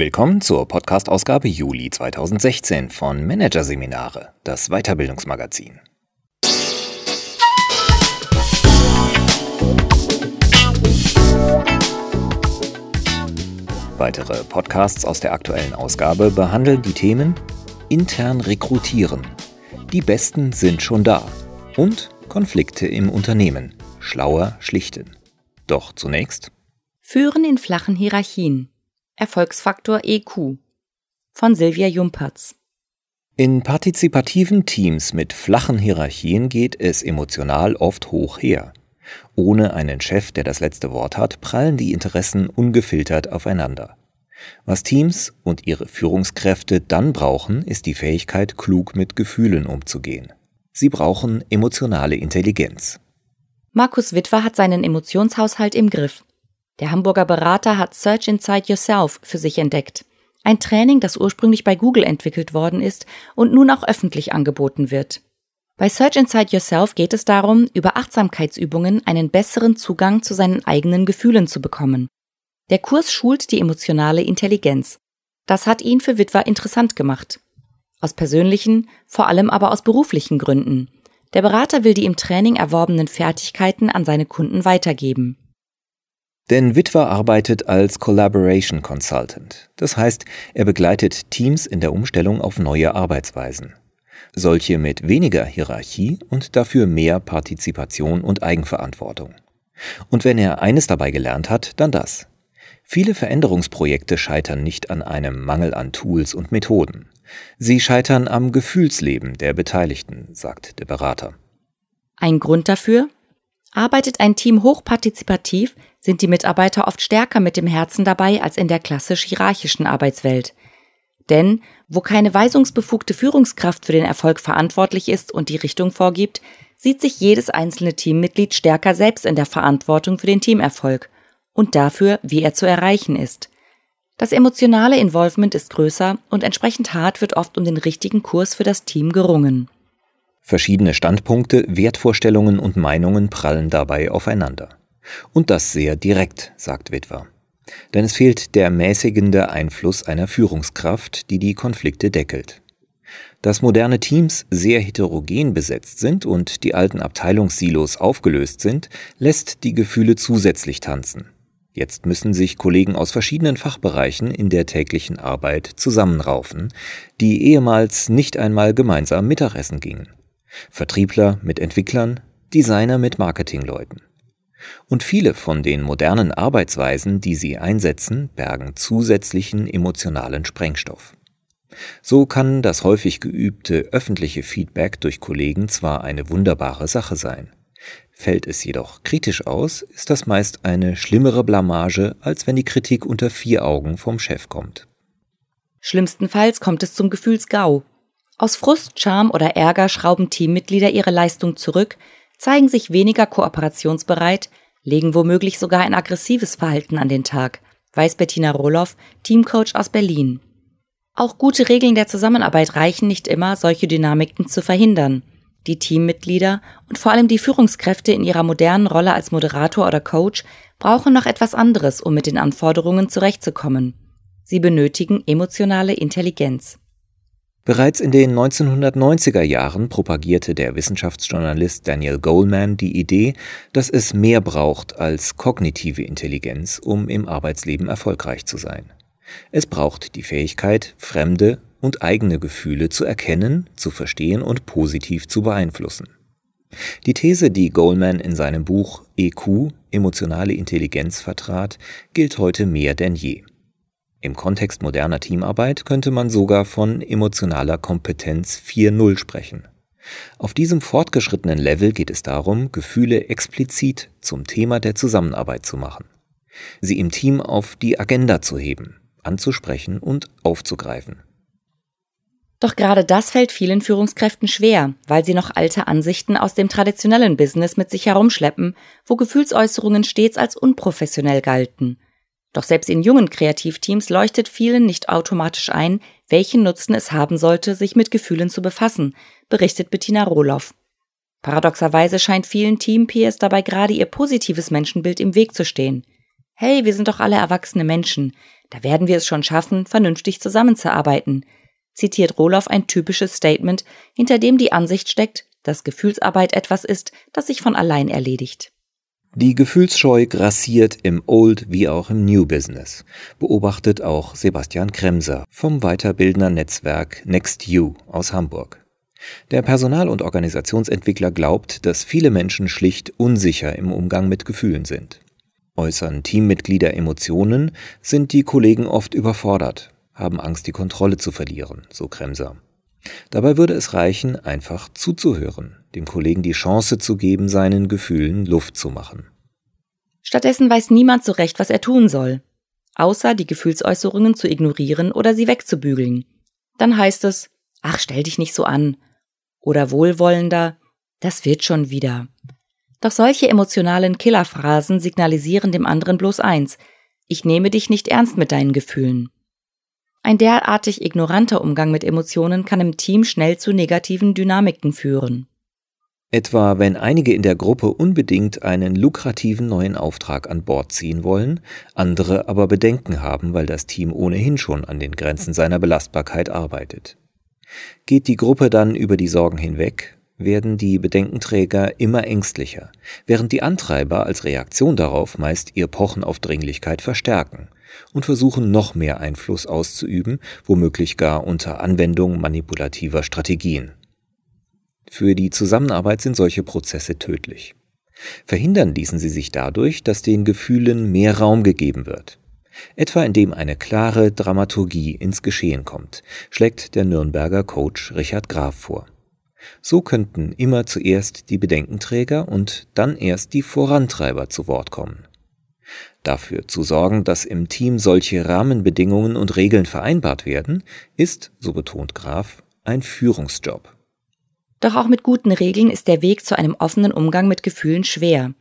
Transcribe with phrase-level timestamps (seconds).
[0.00, 5.80] Willkommen zur Podcast-Ausgabe Juli 2016 von Managerseminare, das Weiterbildungsmagazin.
[13.96, 17.34] Weitere Podcasts aus der aktuellen Ausgabe behandeln die Themen
[17.88, 19.26] Intern rekrutieren,
[19.92, 21.26] die Besten sind schon da
[21.76, 25.16] und Konflikte im Unternehmen, schlauer schlichten.
[25.66, 26.52] Doch zunächst
[27.00, 28.70] Führen in flachen Hierarchien
[29.20, 30.58] Erfolgsfaktor EQ
[31.32, 32.54] von Silvia Jumpertz.
[33.36, 38.72] In partizipativen Teams mit flachen Hierarchien geht es emotional oft hoch her.
[39.34, 43.96] Ohne einen Chef, der das letzte Wort hat, prallen die Interessen ungefiltert aufeinander.
[44.64, 50.32] Was Teams und ihre Führungskräfte dann brauchen, ist die Fähigkeit, klug mit Gefühlen umzugehen.
[50.72, 53.00] Sie brauchen emotionale Intelligenz.
[53.72, 56.22] Markus Witwer hat seinen Emotionshaushalt im Griff.
[56.80, 60.04] Der Hamburger Berater hat Search Inside Yourself für sich entdeckt.
[60.44, 65.20] Ein Training, das ursprünglich bei Google entwickelt worden ist und nun auch öffentlich angeboten wird.
[65.76, 71.06] Bei Search Inside Yourself geht es darum, über Achtsamkeitsübungen einen besseren Zugang zu seinen eigenen
[71.06, 72.08] Gefühlen zu bekommen.
[72.70, 74.98] Der Kurs schult die emotionale Intelligenz.
[75.46, 77.40] Das hat ihn für Witwer interessant gemacht.
[78.00, 80.88] Aus persönlichen, vor allem aber aus beruflichen Gründen.
[81.34, 85.36] Der Berater will die im Training erworbenen Fertigkeiten an seine Kunden weitergeben.
[86.50, 89.70] Denn Witwer arbeitet als Collaboration Consultant.
[89.76, 93.74] Das heißt, er begleitet Teams in der Umstellung auf neue Arbeitsweisen.
[94.34, 99.34] Solche mit weniger Hierarchie und dafür mehr Partizipation und Eigenverantwortung.
[100.08, 102.26] Und wenn er eines dabei gelernt hat, dann das.
[102.82, 107.10] Viele Veränderungsprojekte scheitern nicht an einem Mangel an Tools und Methoden.
[107.58, 111.34] Sie scheitern am Gefühlsleben der Beteiligten, sagt der Berater.
[112.16, 113.08] Ein Grund dafür?
[113.78, 118.66] Arbeitet ein Team hochpartizipativ, sind die Mitarbeiter oft stärker mit dem Herzen dabei als in
[118.66, 120.52] der klassisch hierarchischen Arbeitswelt.
[121.30, 126.40] Denn wo keine weisungsbefugte Führungskraft für den Erfolg verantwortlich ist und die Richtung vorgibt,
[126.76, 131.08] sieht sich jedes einzelne Teammitglied stärker selbst in der Verantwortung für den Teamerfolg
[131.52, 133.48] und dafür, wie er zu erreichen ist.
[134.16, 138.64] Das emotionale Involvement ist größer und entsprechend hart wird oft um den richtigen Kurs für
[138.64, 139.70] das Team gerungen.
[140.40, 144.70] Verschiedene Standpunkte, Wertvorstellungen und Meinungen prallen dabei aufeinander.
[145.32, 147.26] Und das sehr direkt, sagt Witwer.
[147.94, 152.62] Denn es fehlt der mäßigende Einfluss einer Führungskraft, die die Konflikte deckelt.
[153.40, 159.74] Dass moderne Teams sehr heterogen besetzt sind und die alten Abteilungssilos aufgelöst sind, lässt die
[159.74, 161.26] Gefühle zusätzlich tanzen.
[161.72, 166.72] Jetzt müssen sich Kollegen aus verschiedenen Fachbereichen in der täglichen Arbeit zusammenraufen,
[167.20, 170.08] die ehemals nicht einmal gemeinsam Mittagessen gingen.
[170.70, 172.20] Vertriebler mit Entwicklern,
[172.52, 174.02] Designer mit Marketingleuten.
[174.86, 181.14] Und viele von den modernen Arbeitsweisen, die sie einsetzen, bergen zusätzlichen emotionalen Sprengstoff.
[182.02, 187.52] So kann das häufig geübte öffentliche Feedback durch Kollegen zwar eine wunderbare Sache sein.
[188.10, 193.06] Fällt es jedoch kritisch aus, ist das meist eine schlimmere Blamage, als wenn die Kritik
[193.06, 194.88] unter vier Augen vom Chef kommt.
[195.80, 197.84] Schlimmstenfalls kommt es zum Gefühlsgau,
[198.38, 201.98] aus Frust, Charme oder Ärger schrauben Teammitglieder ihre Leistung zurück,
[202.38, 204.48] zeigen sich weniger kooperationsbereit,
[204.84, 207.60] legen womöglich sogar ein aggressives Verhalten an den Tag,
[207.94, 210.40] weiß Bettina Roloff, Teamcoach aus Berlin.
[211.14, 215.24] Auch gute Regeln der Zusammenarbeit reichen nicht immer, solche Dynamiken zu verhindern.
[215.66, 220.44] Die Teammitglieder und vor allem die Führungskräfte in ihrer modernen Rolle als Moderator oder Coach
[220.78, 223.94] brauchen noch etwas anderes, um mit den Anforderungen zurechtzukommen.
[224.44, 226.78] Sie benötigen emotionale Intelligenz.
[227.68, 233.34] Bereits in den 1990er Jahren propagierte der Wissenschaftsjournalist Daniel Goleman die Idee,
[233.74, 238.86] dass es mehr braucht als kognitive Intelligenz, um im Arbeitsleben erfolgreich zu sein.
[239.50, 245.42] Es braucht die Fähigkeit, fremde und eigene Gefühle zu erkennen, zu verstehen und positiv zu
[245.42, 246.08] beeinflussen.
[247.04, 251.76] Die These, die Goleman in seinem Buch EQ, emotionale Intelligenz vertrat,
[252.14, 253.42] gilt heute mehr denn je.
[254.20, 259.68] Im Kontext moderner Teamarbeit könnte man sogar von emotionaler Kompetenz 4.0 sprechen.
[260.38, 266.06] Auf diesem fortgeschrittenen Level geht es darum, Gefühle explizit zum Thema der Zusammenarbeit zu machen,
[266.80, 271.22] sie im Team auf die Agenda zu heben, anzusprechen und aufzugreifen.
[272.58, 277.36] Doch gerade das fällt vielen Führungskräften schwer, weil sie noch alte Ansichten aus dem traditionellen
[277.36, 278.74] Business mit sich herumschleppen,
[279.06, 281.98] wo Gefühlsäußerungen stets als unprofessionell galten
[282.58, 287.76] doch selbst in jungen Kreativteams leuchtet vielen nicht automatisch ein, welchen Nutzen es haben sollte,
[287.76, 289.14] sich mit Gefühlen zu befassen,
[289.48, 290.74] berichtet Bettina Rohloff.
[291.40, 296.04] Paradoxerweise scheint vielen Team-Peers dabei gerade ihr positives Menschenbild im Weg zu stehen.
[296.54, 298.34] Hey, wir sind doch alle erwachsene Menschen.
[298.70, 301.46] Da werden wir es schon schaffen, vernünftig zusammenzuarbeiten,
[301.94, 303.84] zitiert Roloff ein typisches Statement,
[304.16, 308.72] hinter dem die Ansicht steckt, dass Gefühlsarbeit etwas ist, das sich von allein erledigt.
[309.34, 313.04] Die Gefühlsscheu grassiert im Old wie auch im New Business,
[313.38, 318.84] beobachtet auch Sebastian Kremser vom Weiterbildner Netzwerk NextU aus Hamburg.
[319.50, 325.20] Der Personal- und Organisationsentwickler glaubt, dass viele Menschen schlicht unsicher im Umgang mit Gefühlen sind.
[325.76, 332.08] Äußern Teammitglieder Emotionen, sind die Kollegen oft überfordert, haben Angst, die Kontrolle zu verlieren, so
[332.08, 332.56] Kremser.
[333.30, 338.76] Dabei würde es reichen, einfach zuzuhören, dem Kollegen die Chance zu geben, seinen Gefühlen Luft
[338.76, 339.28] zu machen.
[340.22, 342.42] Stattdessen weiß niemand so recht, was er tun soll,
[342.94, 346.24] außer die Gefühlsäußerungen zu ignorieren oder sie wegzubügeln.
[346.76, 347.50] Dann heißt es,
[347.82, 348.96] ach, stell dich nicht so an.
[349.60, 350.76] Oder wohlwollender,
[351.20, 352.28] das wird schon wieder.
[353.00, 356.78] Doch solche emotionalen Killerphrasen signalisieren dem anderen bloß eins,
[357.28, 359.28] ich nehme dich nicht ernst mit deinen Gefühlen.
[360.28, 365.46] Ein derartig ignoranter Umgang mit Emotionen kann im Team schnell zu negativen Dynamiken führen.
[366.30, 371.60] Etwa wenn einige in der Gruppe unbedingt einen lukrativen neuen Auftrag an Bord ziehen wollen,
[371.94, 377.16] andere aber Bedenken haben, weil das Team ohnehin schon an den Grenzen seiner Belastbarkeit arbeitet.
[378.04, 382.90] Geht die Gruppe dann über die Sorgen hinweg, werden die Bedenkenträger immer ängstlicher,
[383.26, 387.68] während die Antreiber als Reaktion darauf meist ihr Pochen auf Dringlichkeit verstärken
[388.12, 393.92] und versuchen noch mehr Einfluss auszuüben, womöglich gar unter Anwendung manipulativer Strategien.
[395.10, 397.74] Für die Zusammenarbeit sind solche Prozesse tödlich.
[398.44, 402.38] Verhindern ließen sie sich dadurch, dass den Gefühlen mehr Raum gegeben wird.
[402.96, 409.06] Etwa indem eine klare Dramaturgie ins Geschehen kommt, schlägt der Nürnberger Coach Richard Graf vor.
[409.82, 415.26] So könnten immer zuerst die Bedenkenträger und dann erst die Vorantreiber zu Wort kommen.
[416.22, 420.84] Dafür zu sorgen, dass im Team solche Rahmenbedingungen und Regeln vereinbart werden,
[421.16, 423.94] ist, so betont Graf, ein Führungsjob.
[424.80, 428.52] Doch auch mit guten Regeln ist der Weg zu einem offenen Umgang mit Gefühlen schwer.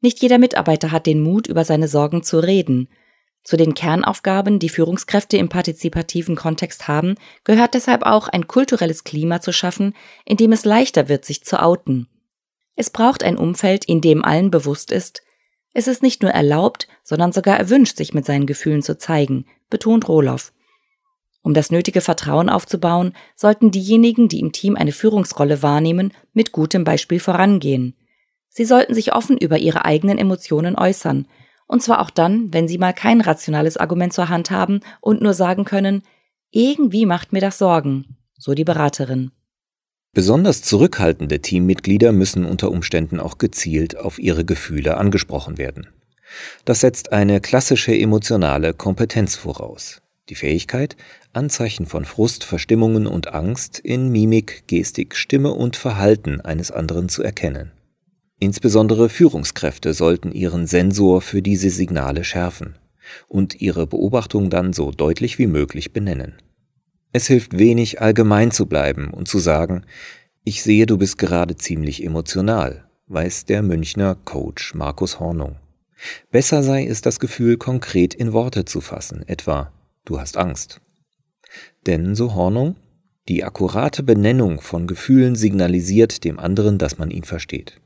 [0.00, 2.88] Nicht jeder Mitarbeiter hat den Mut, über seine Sorgen zu reden,
[3.42, 9.40] zu den Kernaufgaben, die Führungskräfte im partizipativen Kontext haben, gehört deshalb auch ein kulturelles Klima
[9.40, 9.94] zu schaffen,
[10.24, 12.08] in dem es leichter wird, sich zu outen.
[12.76, 15.22] Es braucht ein Umfeld, in dem allen bewusst ist,
[15.74, 20.08] es ist nicht nur erlaubt, sondern sogar erwünscht, sich mit seinen Gefühlen zu zeigen, betont
[20.08, 20.52] Rohloff.
[21.42, 26.84] Um das nötige Vertrauen aufzubauen, sollten diejenigen, die im Team eine Führungsrolle wahrnehmen, mit gutem
[26.84, 27.96] Beispiel vorangehen.
[28.48, 31.26] Sie sollten sich offen über ihre eigenen Emotionen äußern
[31.72, 35.32] und zwar auch dann, wenn Sie mal kein rationales Argument zur Hand haben und nur
[35.32, 36.02] sagen können,
[36.50, 39.30] irgendwie macht mir das Sorgen, so die Beraterin.
[40.12, 45.86] Besonders zurückhaltende Teammitglieder müssen unter Umständen auch gezielt auf ihre Gefühle angesprochen werden.
[46.66, 50.02] Das setzt eine klassische emotionale Kompetenz voraus.
[50.28, 50.94] Die Fähigkeit,
[51.32, 57.22] Anzeichen von Frust, Verstimmungen und Angst in Mimik, Gestik, Stimme und Verhalten eines anderen zu
[57.22, 57.72] erkennen.
[58.42, 62.74] Insbesondere Führungskräfte sollten ihren Sensor für diese Signale schärfen
[63.28, 66.34] und ihre Beobachtung dann so deutlich wie möglich benennen.
[67.12, 69.84] Es hilft wenig, allgemein zu bleiben und zu sagen,
[70.42, 75.54] ich sehe, du bist gerade ziemlich emotional, weiß der Münchner Coach Markus Hornung.
[76.32, 79.72] Besser sei es, das Gefühl konkret in Worte zu fassen, etwa,
[80.04, 80.80] du hast Angst.
[81.86, 82.74] Denn, so Hornung,
[83.28, 87.81] die akkurate Benennung von Gefühlen signalisiert dem anderen, dass man ihn versteht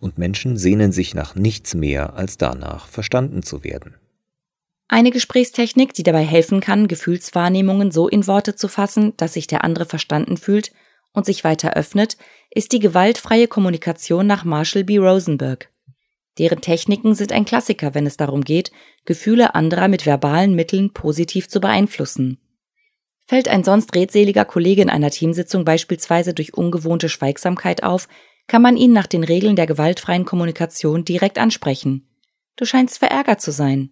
[0.00, 3.94] und Menschen sehnen sich nach nichts mehr als danach, verstanden zu werden.
[4.88, 9.64] Eine Gesprächstechnik, die dabei helfen kann, Gefühlswahrnehmungen so in Worte zu fassen, dass sich der
[9.64, 10.72] andere verstanden fühlt
[11.12, 12.16] und sich weiter öffnet,
[12.50, 14.98] ist die gewaltfreie Kommunikation nach Marshall B.
[14.98, 15.70] Rosenberg.
[16.38, 18.70] Deren Techniken sind ein Klassiker, wenn es darum geht,
[19.04, 22.38] Gefühle anderer mit verbalen Mitteln positiv zu beeinflussen.
[23.24, 28.08] Fällt ein sonst redseliger Kollege in einer Teamsitzung beispielsweise durch ungewohnte Schweigsamkeit auf,
[28.46, 32.08] kann man ihn nach den Regeln der gewaltfreien Kommunikation direkt ansprechen.
[32.56, 33.90] Du scheinst verärgert zu sein.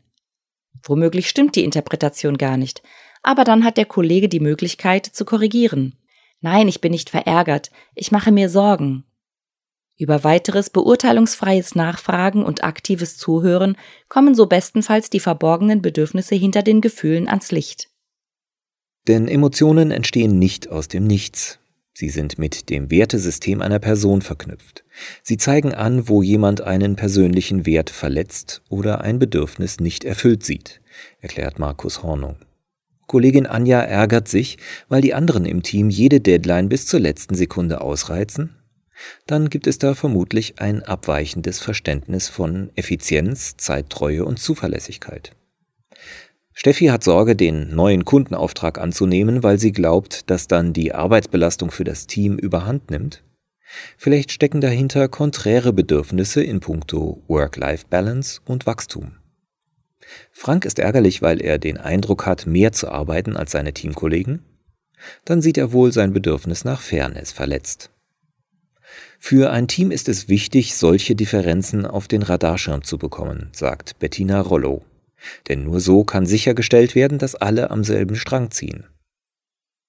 [0.82, 2.82] Womöglich stimmt die Interpretation gar nicht,
[3.22, 5.98] aber dann hat der Kollege die Möglichkeit zu korrigieren.
[6.40, 9.04] Nein, ich bin nicht verärgert, ich mache mir Sorgen.
[9.96, 13.76] Über weiteres beurteilungsfreies Nachfragen und aktives Zuhören
[14.08, 17.88] kommen so bestenfalls die verborgenen Bedürfnisse hinter den Gefühlen ans Licht.
[19.06, 21.60] Denn Emotionen entstehen nicht aus dem Nichts.
[21.96, 24.84] Sie sind mit dem Wertesystem einer Person verknüpft.
[25.22, 30.80] Sie zeigen an, wo jemand einen persönlichen Wert verletzt oder ein Bedürfnis nicht erfüllt sieht,
[31.20, 32.36] erklärt Markus Hornung.
[33.06, 34.58] Kollegin Anja ärgert sich,
[34.88, 38.56] weil die anderen im Team jede Deadline bis zur letzten Sekunde ausreizen.
[39.26, 45.36] Dann gibt es da vermutlich ein abweichendes Verständnis von Effizienz, Zeittreue und Zuverlässigkeit.
[46.56, 51.82] Steffi hat Sorge, den neuen Kundenauftrag anzunehmen, weil sie glaubt, dass dann die Arbeitsbelastung für
[51.82, 53.24] das Team überhand nimmt.
[53.98, 59.16] Vielleicht stecken dahinter konträre Bedürfnisse in puncto Work-Life-Balance und Wachstum.
[60.30, 64.44] Frank ist ärgerlich, weil er den Eindruck hat, mehr zu arbeiten als seine Teamkollegen.
[65.24, 67.90] Dann sieht er wohl sein Bedürfnis nach Fairness verletzt.
[69.18, 74.40] Für ein Team ist es wichtig, solche Differenzen auf den Radarschirm zu bekommen, sagt Bettina
[74.40, 74.84] Rollo.
[75.48, 78.86] Denn nur so kann sichergestellt werden, dass alle am selben Strang ziehen.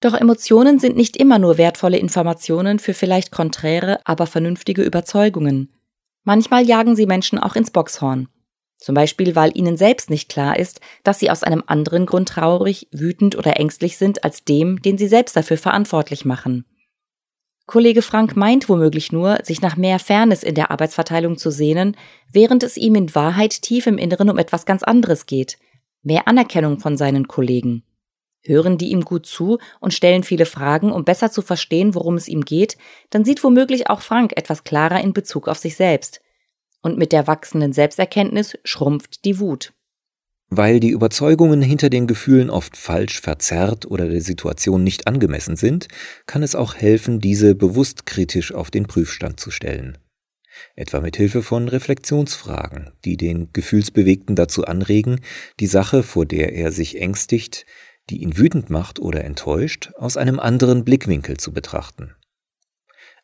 [0.01, 5.71] Doch Emotionen sind nicht immer nur wertvolle Informationen für vielleicht konträre, aber vernünftige Überzeugungen.
[6.23, 8.27] Manchmal jagen sie Menschen auch ins Boxhorn.
[8.77, 12.87] Zum Beispiel, weil ihnen selbst nicht klar ist, dass sie aus einem anderen Grund traurig,
[12.91, 16.65] wütend oder ängstlich sind als dem, den sie selbst dafür verantwortlich machen.
[17.67, 21.98] Kollege Frank meint womöglich nur, sich nach mehr Fairness in der Arbeitsverteilung zu sehnen,
[22.31, 25.57] während es ihm in Wahrheit tief im Inneren um etwas ganz anderes geht.
[26.03, 27.84] Mehr Anerkennung von seinen Kollegen.
[28.43, 32.27] Hören die ihm gut zu und stellen viele Fragen, um besser zu verstehen, worum es
[32.27, 32.77] ihm geht,
[33.10, 36.22] dann sieht womöglich auch Frank etwas klarer in Bezug auf sich selbst.
[36.84, 39.74] Und mit der wachsenden Selbsterkenntnis schrumpft die Wut.
[40.49, 45.87] Weil die Überzeugungen hinter den Gefühlen oft falsch, verzerrt oder der Situation nicht angemessen sind,
[46.27, 49.97] kann es auch helfen, diese bewusst kritisch auf den Prüfstand zu stellen.
[50.75, 55.19] Etwa mit Hilfe von Reflexionsfragen, die den Gefühlsbewegten dazu anregen,
[55.59, 57.65] die Sache, vor der er sich ängstigt,
[58.09, 62.13] die ihn wütend macht oder enttäuscht, aus einem anderen Blickwinkel zu betrachten.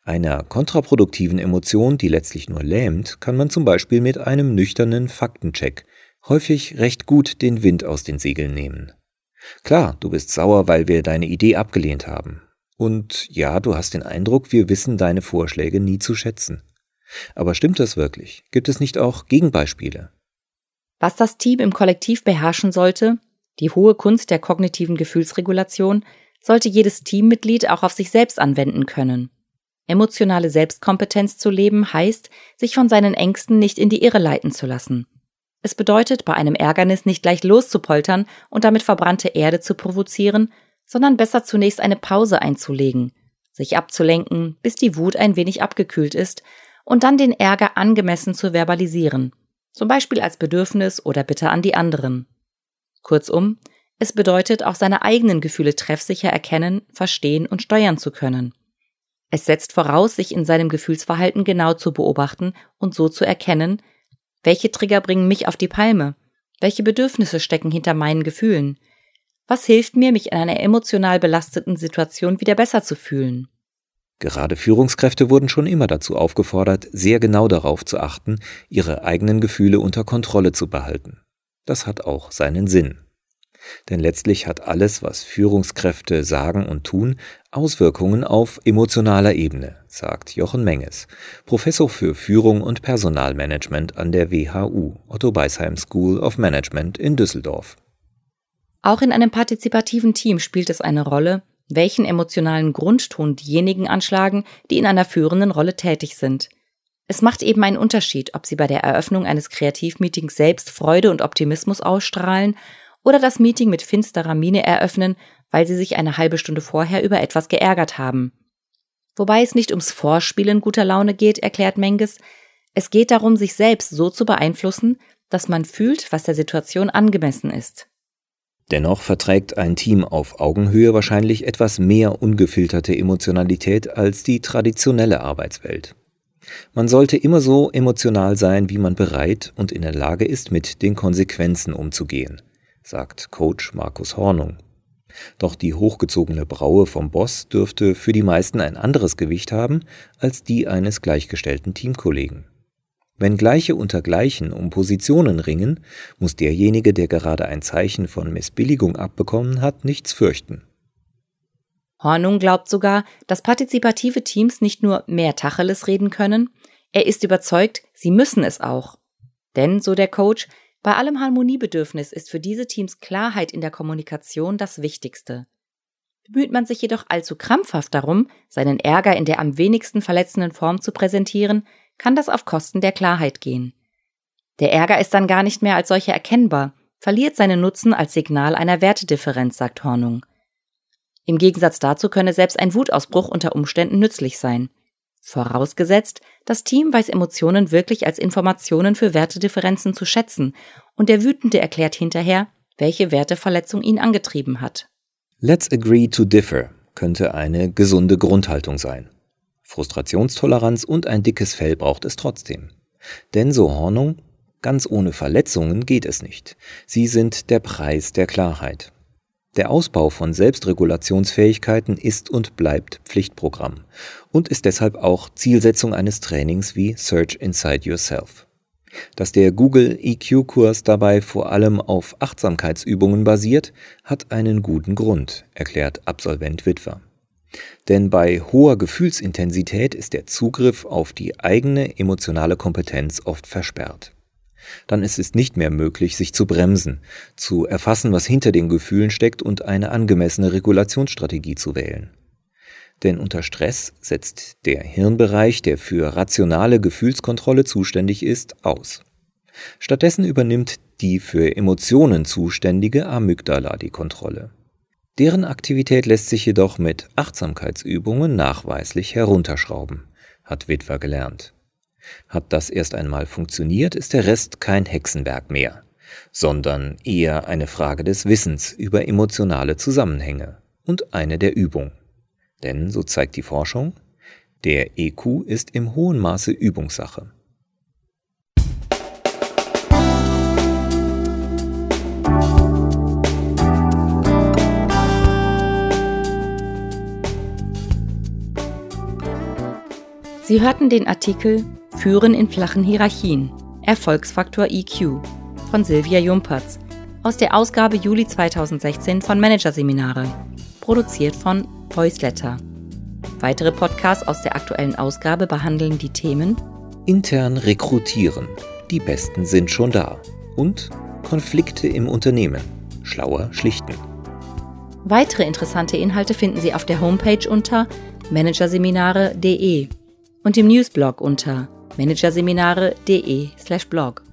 [0.04, 5.86] Einer kontraproduktiven Emotion, die letztlich nur lähmt, kann man zum Beispiel mit einem nüchternen Faktencheck
[6.28, 8.92] häufig recht gut den Wind aus den Segeln nehmen.
[9.64, 12.42] Klar, du bist sauer, weil wir deine Idee abgelehnt haben.
[12.76, 16.62] Und ja, du hast den Eindruck, wir wissen deine Vorschläge nie zu schätzen.
[17.34, 18.44] Aber stimmt das wirklich?
[18.50, 20.12] Gibt es nicht auch Gegenbeispiele?
[20.98, 23.18] Was das Team im Kollektiv beherrschen sollte,
[23.60, 26.04] die hohe Kunst der kognitiven Gefühlsregulation,
[26.40, 29.30] sollte jedes Teammitglied auch auf sich selbst anwenden können.
[29.86, 34.66] Emotionale Selbstkompetenz zu leben heißt, sich von seinen Ängsten nicht in die Irre leiten zu
[34.66, 35.06] lassen.
[35.62, 40.52] Es bedeutet, bei einem Ärgernis nicht gleich loszupoltern und damit verbrannte Erde zu provozieren,
[40.84, 43.12] sondern besser zunächst eine Pause einzulegen,
[43.52, 46.42] sich abzulenken, bis die Wut ein wenig abgekühlt ist,
[46.84, 49.32] und dann den Ärger angemessen zu verbalisieren,
[49.72, 52.26] zum Beispiel als Bedürfnis oder Bitte an die anderen.
[53.02, 53.58] Kurzum,
[54.00, 58.52] es bedeutet auch seine eigenen Gefühle treffsicher erkennen, verstehen und steuern zu können.
[59.30, 63.80] Es setzt voraus, sich in seinem Gefühlsverhalten genau zu beobachten und so zu erkennen,
[64.42, 66.16] welche Trigger bringen mich auf die Palme?
[66.60, 68.78] Welche Bedürfnisse stecken hinter meinen Gefühlen?
[69.46, 73.48] Was hilft mir, mich in einer emotional belasteten Situation wieder besser zu fühlen?
[74.18, 79.80] Gerade Führungskräfte wurden schon immer dazu aufgefordert, sehr genau darauf zu achten, ihre eigenen Gefühle
[79.80, 81.20] unter Kontrolle zu behalten.
[81.66, 82.98] Das hat auch seinen Sinn.
[83.88, 87.16] Denn letztlich hat alles, was Führungskräfte sagen und tun,
[87.50, 91.06] Auswirkungen auf emotionaler Ebene, sagt Jochen Menges,
[91.44, 97.76] Professor für Führung und Personalmanagement an der WHU, Otto Beisheim School of Management in Düsseldorf.
[98.80, 104.78] Auch in einem partizipativen Team spielt es eine Rolle, welchen emotionalen Grundton diejenigen anschlagen, die
[104.78, 106.48] in einer führenden Rolle tätig sind.
[107.06, 111.20] Es macht eben einen Unterschied, ob sie bei der Eröffnung eines Kreativmeetings selbst Freude und
[111.20, 112.56] Optimismus ausstrahlen
[113.04, 115.16] oder das Meeting mit finsterer Miene eröffnen,
[115.50, 118.32] weil sie sich eine halbe Stunde vorher über etwas geärgert haben.
[119.16, 122.18] Wobei es nicht ums Vorspielen guter Laune geht, erklärt Menges,
[122.74, 127.50] es geht darum, sich selbst so zu beeinflussen, dass man fühlt, was der Situation angemessen
[127.50, 127.88] ist.
[128.70, 135.94] Dennoch verträgt ein Team auf Augenhöhe wahrscheinlich etwas mehr ungefilterte Emotionalität als die traditionelle Arbeitswelt.
[136.72, 140.80] Man sollte immer so emotional sein, wie man bereit und in der Lage ist, mit
[140.82, 142.40] den Konsequenzen umzugehen
[142.82, 144.58] sagt Coach Markus Hornung.
[145.38, 149.80] Doch die hochgezogene Braue vom Boss dürfte für die meisten ein anderes Gewicht haben
[150.18, 152.46] als die eines gleichgestellten Teamkollegen.
[153.18, 155.80] Wenn Gleiche unter Gleichen um Positionen ringen,
[156.18, 160.62] muss derjenige, der gerade ein Zeichen von Missbilligung abbekommen hat, nichts fürchten.
[162.02, 166.50] Hornung glaubt sogar, dass partizipative Teams nicht nur mehr Tacheles reden können,
[166.92, 168.98] er ist überzeugt, sie müssen es auch.
[169.56, 170.48] Denn, so der Coach,
[170.82, 175.46] bei allem Harmoniebedürfnis ist für diese Teams Klarheit in der Kommunikation das Wichtigste.
[176.24, 180.80] Bemüht man sich jedoch allzu krampfhaft darum, seinen Ärger in der am wenigsten verletzenden Form
[180.80, 181.66] zu präsentieren,
[181.98, 183.74] kann das auf Kosten der Klarheit gehen.
[184.60, 188.54] Der Ärger ist dann gar nicht mehr als solcher erkennbar, verliert seinen Nutzen als Signal
[188.54, 190.24] einer Wertedifferenz, sagt Hornung.
[191.24, 194.70] Im Gegensatz dazu könne selbst ein Wutausbruch unter Umständen nützlich sein.
[195.24, 200.54] Vorausgesetzt, das Team weiß Emotionen wirklich als Informationen für Wertedifferenzen zu schätzen
[200.96, 204.88] und der Wütende erklärt hinterher, welche Werteverletzung ihn angetrieben hat.
[205.38, 209.08] Let's agree to differ könnte eine gesunde Grundhaltung sein.
[209.62, 212.70] Frustrationstoleranz und ein dickes Fell braucht es trotzdem.
[213.32, 214.16] Denn so Hornung,
[214.60, 216.56] ganz ohne Verletzungen geht es nicht.
[216.86, 218.92] Sie sind der Preis der Klarheit.
[219.56, 223.84] Der Ausbau von Selbstregulationsfähigkeiten ist und bleibt Pflichtprogramm
[224.30, 228.46] und ist deshalb auch Zielsetzung eines Trainings wie Search Inside Yourself.
[229.14, 236.00] Dass der Google EQ-Kurs dabei vor allem auf Achtsamkeitsübungen basiert, hat einen guten Grund, erklärt
[236.06, 237.02] Absolvent Witwer.
[237.88, 244.12] Denn bei hoher Gefühlsintensität ist der Zugriff auf die eigene emotionale Kompetenz oft versperrt.
[244.86, 247.00] Dann ist es nicht mehr möglich, sich zu bremsen,
[247.36, 252.10] zu erfassen, was hinter den Gefühlen steckt und eine angemessene Regulationsstrategie zu wählen.
[253.02, 259.02] Denn unter Stress setzt der Hirnbereich, der für rationale Gefühlskontrolle zuständig ist, aus.
[259.78, 264.50] Stattdessen übernimmt die für Emotionen zuständige Amygdala die Kontrolle.
[265.18, 270.04] Deren Aktivität lässt sich jedoch mit Achtsamkeitsübungen nachweislich herunterschrauben,
[270.44, 271.52] hat Witwer gelernt.
[272.28, 275.82] Hat das erst einmal funktioniert, ist der Rest kein Hexenwerk mehr,
[276.30, 281.92] sondern eher eine Frage des Wissens über emotionale Zusammenhänge und eine der Übung.
[282.62, 283.94] Denn, so zeigt die Forschung,
[284.64, 287.30] der EQ ist im hohen Maße Übungssache.
[300.44, 301.64] Sie hörten den Artikel
[302.02, 303.52] Führen in flachen Hierarchien.
[303.82, 305.20] Erfolgsfaktor EQ
[305.70, 306.80] von Silvia Jumpertz
[307.22, 310.26] aus der Ausgabe Juli 2016 von Managerseminare,
[310.80, 312.56] produziert von Voiceletter.
[313.38, 316.56] Weitere Podcasts aus der aktuellen Ausgabe behandeln die Themen
[317.06, 318.48] Intern rekrutieren.
[318.90, 320.20] Die Besten sind schon da.
[320.56, 320.90] Und
[321.22, 322.62] Konflikte im Unternehmen.
[323.04, 323.94] Schlauer schlichten.
[325.04, 327.86] Weitere interessante Inhalte finden Sie auf der Homepage unter
[328.32, 329.86] managerseminare.de
[330.42, 334.31] und im Newsblog unter managerseminare.de/blog.